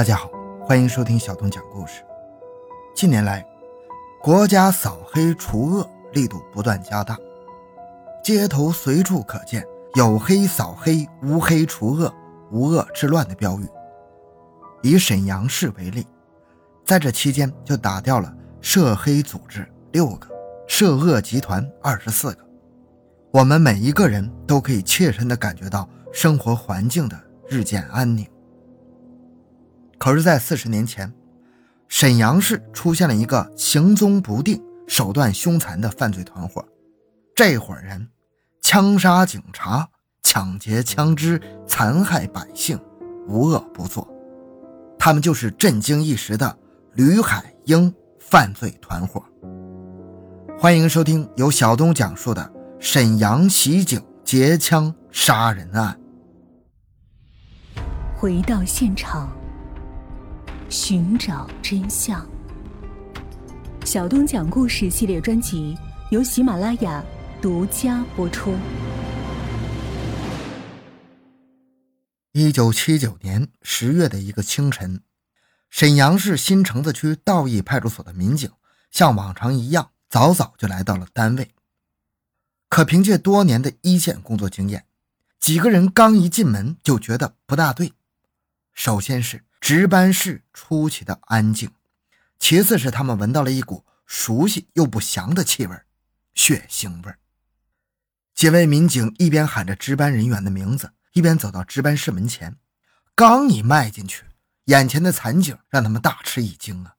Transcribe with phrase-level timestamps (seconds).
[0.00, 0.30] 大家好，
[0.66, 2.02] 欢迎收听小东讲故事。
[2.94, 3.46] 近年来，
[4.22, 7.18] 国家扫黑除恶力度不断加大，
[8.24, 9.62] 街头随处可见
[9.96, 12.10] “有黑扫黑，无黑除恶，
[12.50, 13.68] 无恶治乱”的标语。
[14.80, 16.06] 以沈阳市为例，
[16.82, 20.26] 在这期间就打掉了涉黑组织六个，
[20.66, 22.38] 涉恶集团二十四个。
[23.32, 28.26] 我们每一个人都可以切身地感觉到生活环境的日渐安宁。
[30.00, 31.12] 可是，在四十年前，
[31.86, 36.66] 沈阳市出现了一个行踪不定、手段凶残的犯罪团伙。
[37.34, 38.08] 这伙人
[38.62, 39.86] 枪杀警察、
[40.22, 42.80] 抢劫枪支、残害百姓，
[43.28, 44.08] 无恶不作。
[44.98, 46.58] 他们就是震惊一时的
[46.94, 49.22] 吕海英犯罪团伙。
[50.58, 52.50] 欢迎收听由小东讲述的。
[52.78, 56.00] 沈阳袭警劫枪杀人案，
[58.16, 59.30] 回到现场，
[60.70, 62.24] 寻找真相。
[63.84, 65.76] 小东讲故事系列专辑
[66.12, 67.04] 由喜马拉雅
[67.42, 68.54] 独家播出。
[72.30, 75.02] 一九七九年十月的一个清晨，
[75.68, 78.48] 沈阳市新城子区道义派出所的民警
[78.92, 81.50] 像往常一样，早早就来到了单位。
[82.68, 84.84] 可凭借多年的一线工作经验，
[85.40, 87.92] 几个人刚一进门就觉得不大对。
[88.82, 91.70] 首先是值班室出奇的安静，
[92.38, 95.76] 其次是他们闻到了一股熟悉又不祥的气味——
[96.34, 97.14] 血腥味。
[98.34, 102.56] 几位民警一边喊着值班人员的名字，一边走到值班室门前。
[103.14, 104.24] 刚一迈进去，
[104.64, 106.94] 眼前的惨景让他们大吃一惊啊！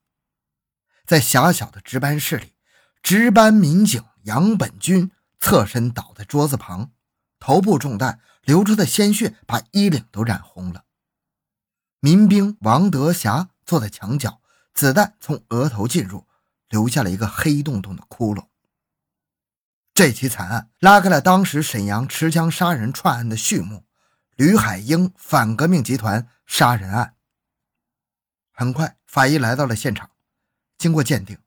[1.07, 2.53] 在狭小的值班室里，
[3.01, 5.09] 值班民警杨本军。
[5.39, 6.91] 侧身倒在桌子旁，
[7.39, 10.83] 头部中弹，流出的鲜血把衣领都染红了。
[12.03, 14.41] 民兵王德霞坐在墙角，
[14.73, 16.25] 子弹从额头进入，
[16.67, 18.47] 留下了一个黑洞洞的窟窿。
[19.93, 23.85] 这起惨案拉开了当时沈阳持枪杀人串案的序幕——
[24.35, 27.13] 吕海英反革命集团杀人案。
[28.51, 30.09] 很快，法医来到了现场，
[30.79, 31.37] 经过鉴定。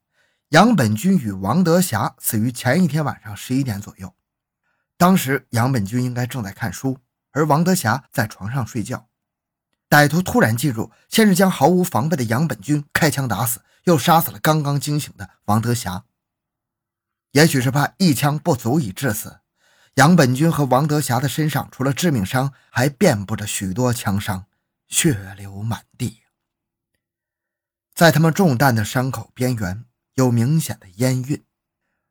[0.51, 4.15] 杨本军与王德霞死于前一天晚上十一点左右。
[4.97, 7.01] 当时杨本军应该正在看书，
[7.33, 9.09] 而王德霞在床上睡觉。
[9.89, 16.05] 歹徒突然进入，先是将毫无防备的杨本军开枪打死，又杀死了刚刚惊醒的王德霞。
[17.33, 19.41] 也许是怕一枪不足以致死，
[19.95, 24.47] 杨本军和王德霞的身上除了致命伤，还遍布着许多枪伤，
[24.89, 26.23] 血流满地。
[27.95, 29.85] 在他们中弹的伤口边缘。
[30.17, 31.43] 有明显的烟晕，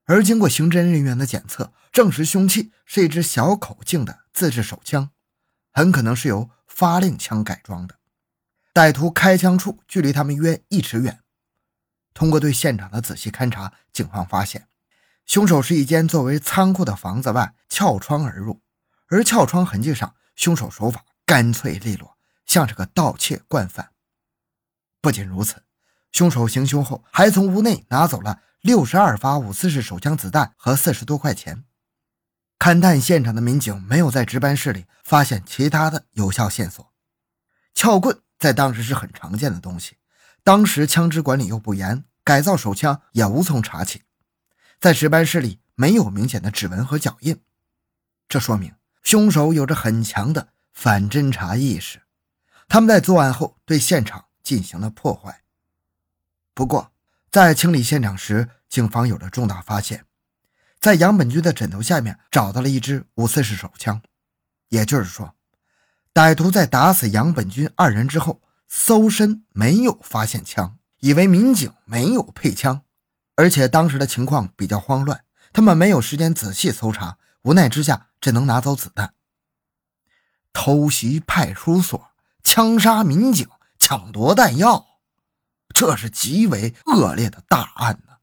[0.03, 5.11] 而经过刑侦人员的检测，证实凶器是一支小口径的自制手枪，
[5.71, 7.99] 很可能是由发令枪改装的。
[8.73, 11.19] 歹徒开枪处距离他们约一尺远。
[12.13, 14.67] 通过对现场的仔细勘查，警方发现，
[15.25, 18.61] 凶手是一间作为仓库的房子外撬窗而入，
[19.07, 23.91] 而撬窗痕迹上，凶手手法干脆利落，像是个盗窃惯犯。
[24.99, 25.63] 不仅如此。
[26.11, 31.65] 凶手行凶后，还从屋内拿走了六十二发五四式手枪子弹和四十多块钱。
[32.63, 36.93] 勘探现场的民警没有在值班室里发现其他的有效线索。
[37.73, 39.97] 撬棍在当时是很常见的东西，
[40.45, 44.03] 当时枪支管理又不严，改造手枪也无从查起。
[44.79, 47.41] 在值班室里没有明显的指纹和脚印，
[48.29, 52.03] 这说明凶手有着很强的反侦查意识。
[52.69, 55.41] 他们在作案后对现场进行了破坏。
[56.53, 56.93] 不过，
[57.29, 60.05] 在清理现场时，警方有了重大发现，
[60.83, 64.01] 在杨本军的枕头下面找到了一支五四式手枪，
[64.67, 65.33] 也就是说，
[66.13, 72.81] 歹徒在打死杨本军二人之后，搜身没有发现枪，以为民警没有配枪，
[73.35, 75.23] 而且当时的情况比较慌乱，
[75.53, 79.13] 他们没有时间仔细搜查，无奈之下只能拿走子弹，
[80.51, 82.09] 偷袭派出所，
[82.43, 83.47] 枪杀民警，
[83.79, 84.85] 抢夺弹药。
[85.73, 88.13] 这是极为恶劣的大案呢。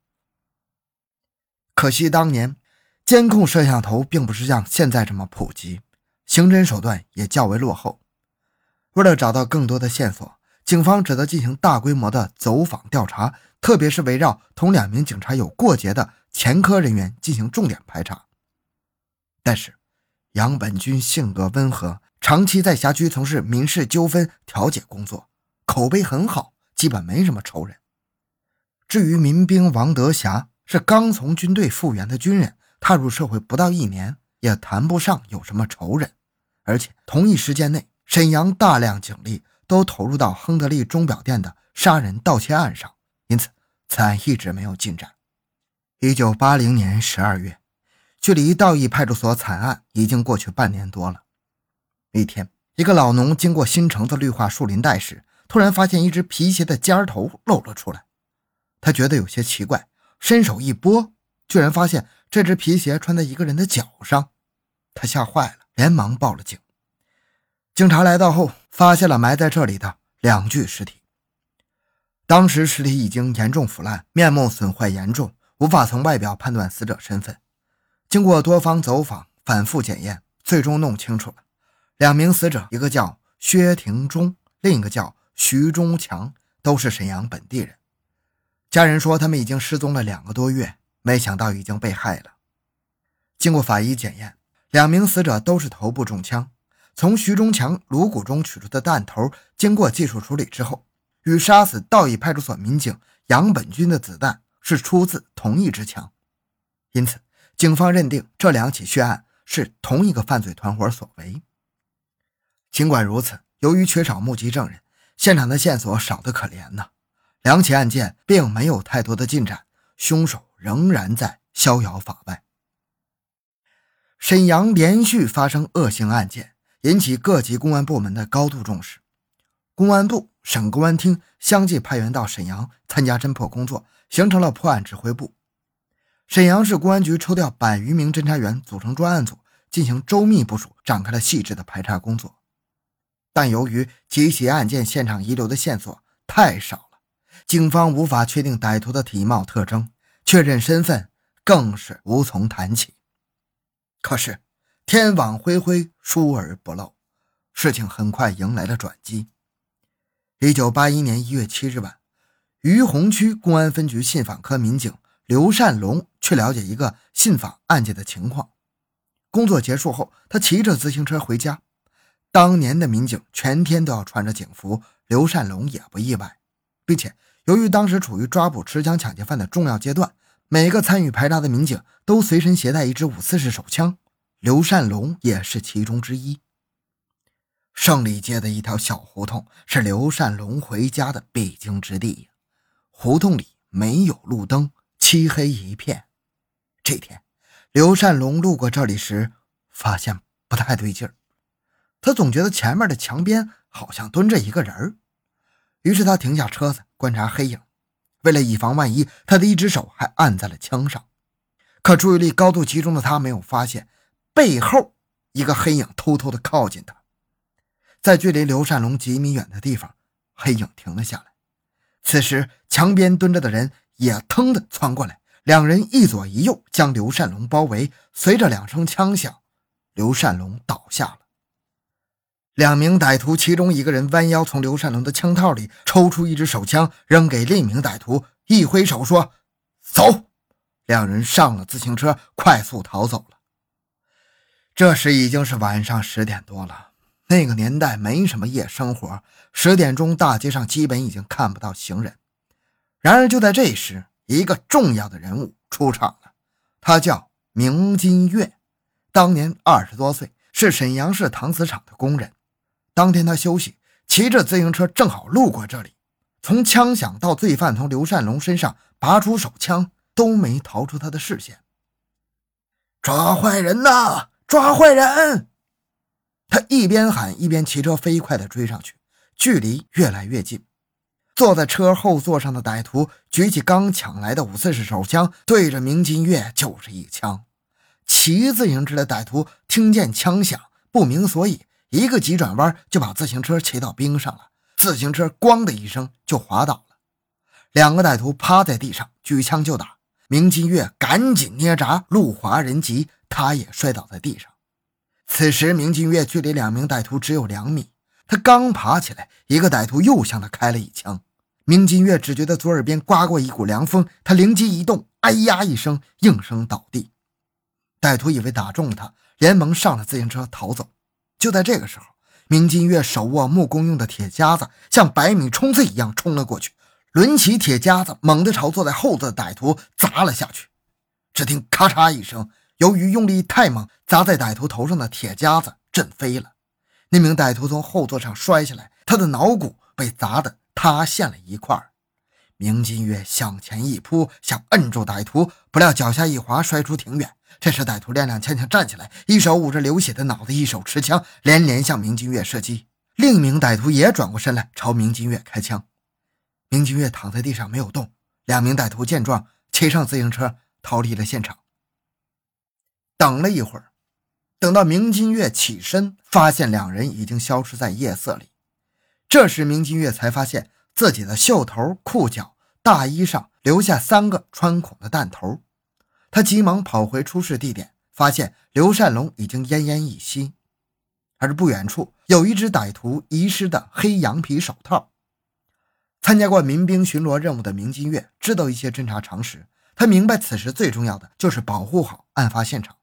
[1.75, 2.57] 可惜当年
[3.11, 5.81] 监控摄像头并不是像现在这么普及，
[6.27, 7.99] 刑侦手段也较为落后。
[8.93, 18.27] 为了找到更多的线索，警方只得进行大规模的走访调查，特别是围绕同两名警察有过节的前科人员进行重点排查。
[19.43, 19.75] 但是
[20.35, 25.29] 杨本军性格温和，长期在辖区从事民事纠纷调解工作，
[25.65, 26.53] 口碑很好。
[26.77, 27.79] 基本没什么仇人。
[28.87, 36.13] 至于民兵王德霞，是刚从军队复员的军人，踏入社会不到一年，也谈不上有什么仇人。
[36.65, 42.93] 而且同一时间内，沈阳大量警力都投入到亨德利钟表店的杀人盗窃案上，
[43.29, 43.49] 因此
[43.89, 45.13] 此案一直没有进展。
[46.01, 47.59] 一九八零年十二月，
[48.21, 51.25] 距离道义派出所惨案已经过去半年多了。
[52.13, 58.05] 一天，一个老农经过新城的绿化树林带时，突然发现一只皮鞋的尖头露了出来。
[58.81, 59.89] 他觉得有些奇怪，
[60.19, 61.13] 伸手一拨，
[61.47, 64.31] 居然发现这只皮鞋穿在一个人的脚上。
[64.95, 66.59] 他吓坏了，连忙报了警。
[67.75, 71.01] 警察来到后，发现了埋在这里的两具尸体。
[72.27, 77.37] 当时尸体已经严重腐烂，面目损坏严重，无法从外表判断死者身份。
[78.09, 81.37] 经过多方走访、反复检验，最终弄清楚了，
[81.97, 86.33] 两名死者，一个叫薛廷忠，另一个叫徐忠强，
[86.63, 87.77] 都是沈阳本地人。
[88.71, 92.33] 家人说，他们已经失踪了两个多月，没想到已经被害了。
[93.39, 94.37] 经过法医检验，
[94.71, 96.51] 两名死者都是头部中枪。
[96.95, 100.87] 从徐忠强颅骨中取出的弹头，经过技术处理之后，
[101.23, 106.13] 与杀死道义派出所民警杨本军的子弹是出自同一支枪，
[106.93, 107.21] 因此
[107.57, 111.43] 警方认定这两起血案是同一个犯罪团伙所为。
[112.71, 114.81] 尽管如此，由于缺少目击证人，
[115.17, 116.91] 现场的线索少得可怜呐，
[117.43, 119.65] 两起案件并没有太多的进展，
[119.97, 122.45] 凶手仍然在逍遥法外。
[124.19, 126.53] 沈阳连续发生恶性案件。
[126.85, 129.01] 引起各级公安部门的高度重视，
[129.75, 135.35] 公安部、省公安厅相继派员到沈阳参加侦破工作，形成了破案指挥部。
[136.27, 139.41] 沈阳市公安局抽调百余名侦查员组成专案组，
[139.71, 142.37] 进行周密部署，展开了细致的排查工作。
[143.35, 147.01] 但由于几起案件现场遗留的线索太少了，
[147.47, 149.91] 警方无法确定歹徒的体貌特征，
[150.31, 151.11] 确认身份
[151.43, 152.95] 更是无从谈起。
[154.01, 154.39] 可是。
[154.87, 156.95] 天网恢恢，疏而不漏，
[157.53, 159.29] 事情很快迎来了转机。
[160.41, 161.99] 一九八一年一月七日晚，
[162.61, 164.93] 于洪区公安分局信访科民警
[165.27, 168.51] 刘善龙去了解一个信访案件的情况。
[169.31, 171.63] 工作结束后，他骑着自行车回家。
[172.33, 176.39] 当年的民警全天都要穿着警服，刘善龙也不意外，
[176.85, 180.15] 并且由于当时处于抓捕持枪抢劫犯的重要阶段，
[180.49, 183.99] 每个参与排查的民警都随身携带一支五四式手枪。
[184.39, 186.41] 刘善龙也是其中之一。
[187.75, 192.29] 胜利街的一条小胡同是刘善龙回家的必经之地，
[192.91, 196.05] 胡同里没有路灯，漆黑一片。
[196.83, 197.23] 这天，
[197.73, 199.33] 刘善龙路过这里时，
[199.71, 201.15] 发现不太对劲儿，
[202.01, 204.97] 他总觉得前面的墙边好像蹲着一个人儿。
[205.83, 207.61] 于是他停下车子观察黑影，
[208.23, 211.07] 为了以防万一，他的一只手还按在了枪上。
[211.83, 213.89] 可注意力高度集中的他没有发现。
[214.33, 214.95] 背后，
[215.33, 217.03] 一个黑影偷偷的靠近他，
[218.01, 219.95] 在距离刘善龙几米远的地方，
[220.35, 221.33] 黑影停了下来。
[222.03, 227.91] 此时，墙边蹲着的人也腾的窜过来，两人一左一右将刘善龙包围。
[228.13, 229.41] 随着两声枪响，
[229.95, 231.20] 刘善龙倒下了。
[232.61, 239.33] 两名歹徒其中一个人弯腰从刘善龙的枪套里抽出一支手枪，扔给另一名歹徒，一挥手说
[239.81, 240.27] ：“走。”
[240.85, 243.39] 两人上了自行车，快速逃走了。
[244.75, 246.89] 这时已经是晚上十点多了。
[247.29, 249.23] 那个年代没什么夜生活，
[249.55, 252.17] 十点钟大街上基本已经看不到行人。
[253.01, 256.33] 然而就在这时，一个重要的人物出场了。
[256.83, 258.53] 他叫明金月，
[259.11, 262.31] 当年二十多岁，是沈阳市搪瓷厂的工人。
[263.01, 265.95] 当天他休息，骑着自行车正好路过这里。
[266.43, 271.61] 从枪响到罪犯从刘善龙身上拔出手枪，都没逃出他的视线。
[273.01, 274.29] 抓坏人呐！
[274.47, 275.49] 抓坏人！
[276.47, 278.97] 他一边喊一边骑车飞快地追上去，
[279.35, 280.67] 距离越来越近。
[281.35, 287.47] 坐在车后座上的歹徒举起刚抢来的五四式手枪，对着明金月就是一枪。
[288.07, 294.51] 骑自行车的歹徒听见枪响，不明所以，一个急转弯就把自行车骑到冰上了。
[294.77, 296.97] 自行车“咣”的一声就滑倒了。
[297.73, 299.99] 两个歹徒趴在地上，举枪就打。
[300.29, 303.09] 明金月赶紧捏闸，路滑人急。
[303.29, 304.51] 他也摔倒在地上。
[305.27, 307.91] 此时，明金月距离两名歹徒只有两米。
[308.27, 311.23] 他刚爬起来，一个歹徒又向他开了一枪。
[311.65, 317.13] 明金月只觉得左耳边刮过一股凉风，他灵机一动，哎呀一声，应声倒地。
[318.01, 320.89] 歹徒以为打中了他，连忙上了自行车逃走。
[321.41, 322.05] 就在这个时候，
[322.47, 326.73] 明金月手握木工用的铁夹子，像百米冲刺一样冲了过去，
[327.13, 330.69] 抡起铁夹子，猛地朝坐在后座的歹徒砸了下去。
[331.33, 332.49] 只听咔嚓一声。
[332.77, 336.53] 由于用力太猛，砸在歹徒头上的铁夹子震飞了。
[337.11, 341.79] 那名歹徒从后座上摔下来，他的脑骨被砸得塌陷了一块。
[342.57, 347.31] 明金月向前一扑，想摁住歹徒，不料脚下一滑，摔出挺远。
[347.61, 352.89] 这时歹徒踉踉跄跄站起来，一手捂着流血的脑袋，一手持枪，连连向明金月射击。
[353.17, 355.87] 另一名歹徒也转过身来，朝明金月开枪。
[356.71, 358.13] 明金月躺在地上没有动。
[358.47, 361.59] 两名歹徒见状，骑上自行车逃离了现场。
[363.17, 363.93] 等了一会儿，
[364.59, 368.51] 等到明金月起身，发现两人已经消失在夜色里。
[369.29, 370.71] 这时，明金月才发现。
[370.93, 375.63] 自己的袖头、裤脚、大衣上留下三个穿孔的弹头，
[376.31, 380.55] 他急忙跑回出事地点，发现刘善龙已经奄奄一息，
[381.39, 385.13] 而不远处有一只歹徒遗失的黑羊皮手套。
[386.21, 392.97] 参加过民兵巡逻任务的明金月知道一些侦查常识，他明白此时最重要的就是保护好案发现场。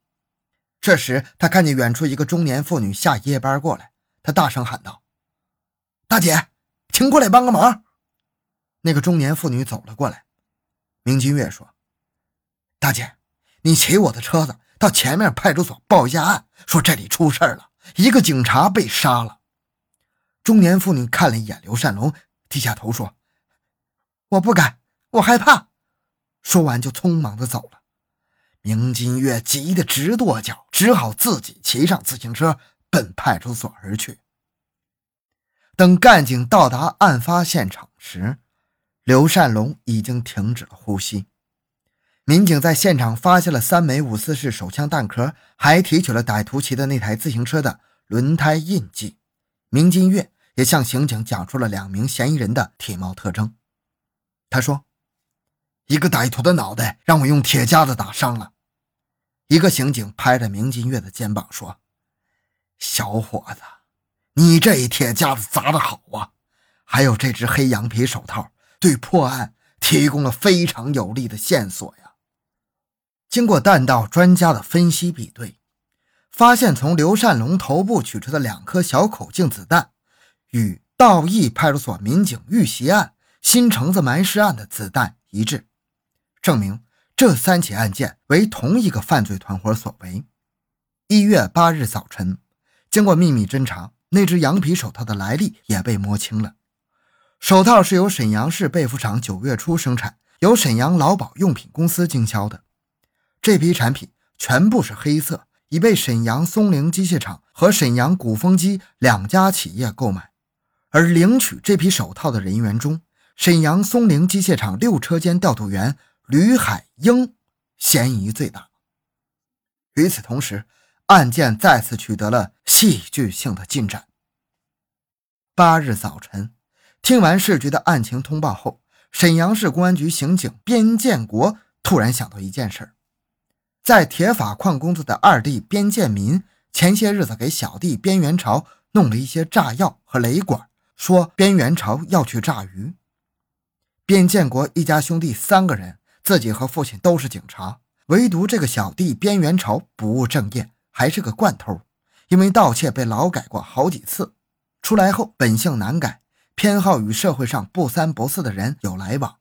[0.79, 3.91] 这时，他看见远处一个中年妇女下夜班过来，
[4.21, 5.03] 他大声喊道
[6.07, 6.49] ：“大姐！”
[6.93, 7.83] 请过来帮个忙。
[8.81, 10.25] 那个中年妇女走了过来。
[11.03, 11.73] 明金月说
[12.79, 13.16] ：“大姐，
[13.67, 19.41] 你骑我的车子到前面派出所报一下案，说这里出事了，一个警察被杀了。”
[20.41, 22.13] 中年妇女看了一眼刘善龙，
[22.47, 23.17] 低下头说
[24.29, 25.67] ：“我不敢，我害怕。”
[26.41, 27.81] 说完就匆忙的走了。
[28.61, 32.57] 明金月急得直跺脚，只好自己骑上自行车
[32.89, 34.21] 奔派出所而去。
[35.75, 38.37] 等干警到达案发现场时，
[39.03, 41.25] 刘善龙已经停止了呼吸。
[42.29, 49.17] 民警在现场发现了三枚五四式手枪弹壳，还提取了歹徒骑的那台自行车的轮胎印记。
[49.69, 53.55] 明金月也向刑警讲述了两名嫌疑人的体貌特征。
[54.49, 54.83] 他说
[55.87, 58.51] ：“一个歹徒的脑袋让我用铁夹子打伤了。”
[59.47, 61.79] 一个刑警拍着明金月的肩膀说
[62.77, 63.61] ：“小伙子。”
[64.35, 66.31] 你这一铁夹子砸得好啊！
[66.83, 72.06] 还有这只黑羊皮手套，对破案提供了非常有力的线索呀。
[73.29, 75.59] 经过弹道专家的分析比对，
[76.31, 79.91] 发现从刘善龙头部取出的两颗小口径子弹，
[80.51, 85.67] 与道义派出所民警遇袭案、新城子埋尸案的子弹一致，
[86.41, 86.83] 证明
[87.15, 90.23] 这三起案件为同一个犯罪团伙所为。
[91.07, 92.37] 一月八日早晨，
[92.89, 93.91] 经过秘密侦查。
[94.11, 96.53] 那只羊皮手套的来历也被摸清了。
[97.41, 102.63] 手套是由沈阳市被服厂九月初生产，由沈阳劳保用品公司经销的。
[103.47, 110.31] 这批产品全部是黑色，已被沈阳松陵机械厂和沈阳鼓风机两家企业购买。
[110.89, 113.03] 而领取这批手套的人员中，
[113.37, 117.35] 沈阳松陵机械厂六车间调度员吕海英
[117.77, 118.67] 嫌疑最大。
[119.93, 120.65] 与此同时，
[121.05, 124.09] 案件再次取得了戏剧性的进展。
[125.55, 126.53] 八日早晨，
[127.01, 132.95] 听完市局的案情通报后，沈阳市公安局刑警边建国突然想到一件事儿：
[133.87, 140.67] 在铁法矿工作的二弟边建民，前些日子给小弟边元朝弄了一些炸药和雷管，
[140.97, 142.95] 说边元朝要去炸鱼。
[144.05, 150.69] 边建国一家兄弟三个人，自己和父亲都是警察，唯独这个小弟边元朝不务正业。
[150.91, 151.79] 还是个惯偷，
[152.27, 154.33] 因为盗窃被劳改过好几次，
[154.81, 156.19] 出来后本性难改，
[156.55, 159.37] 偏好与社会上不三不四的人有来往。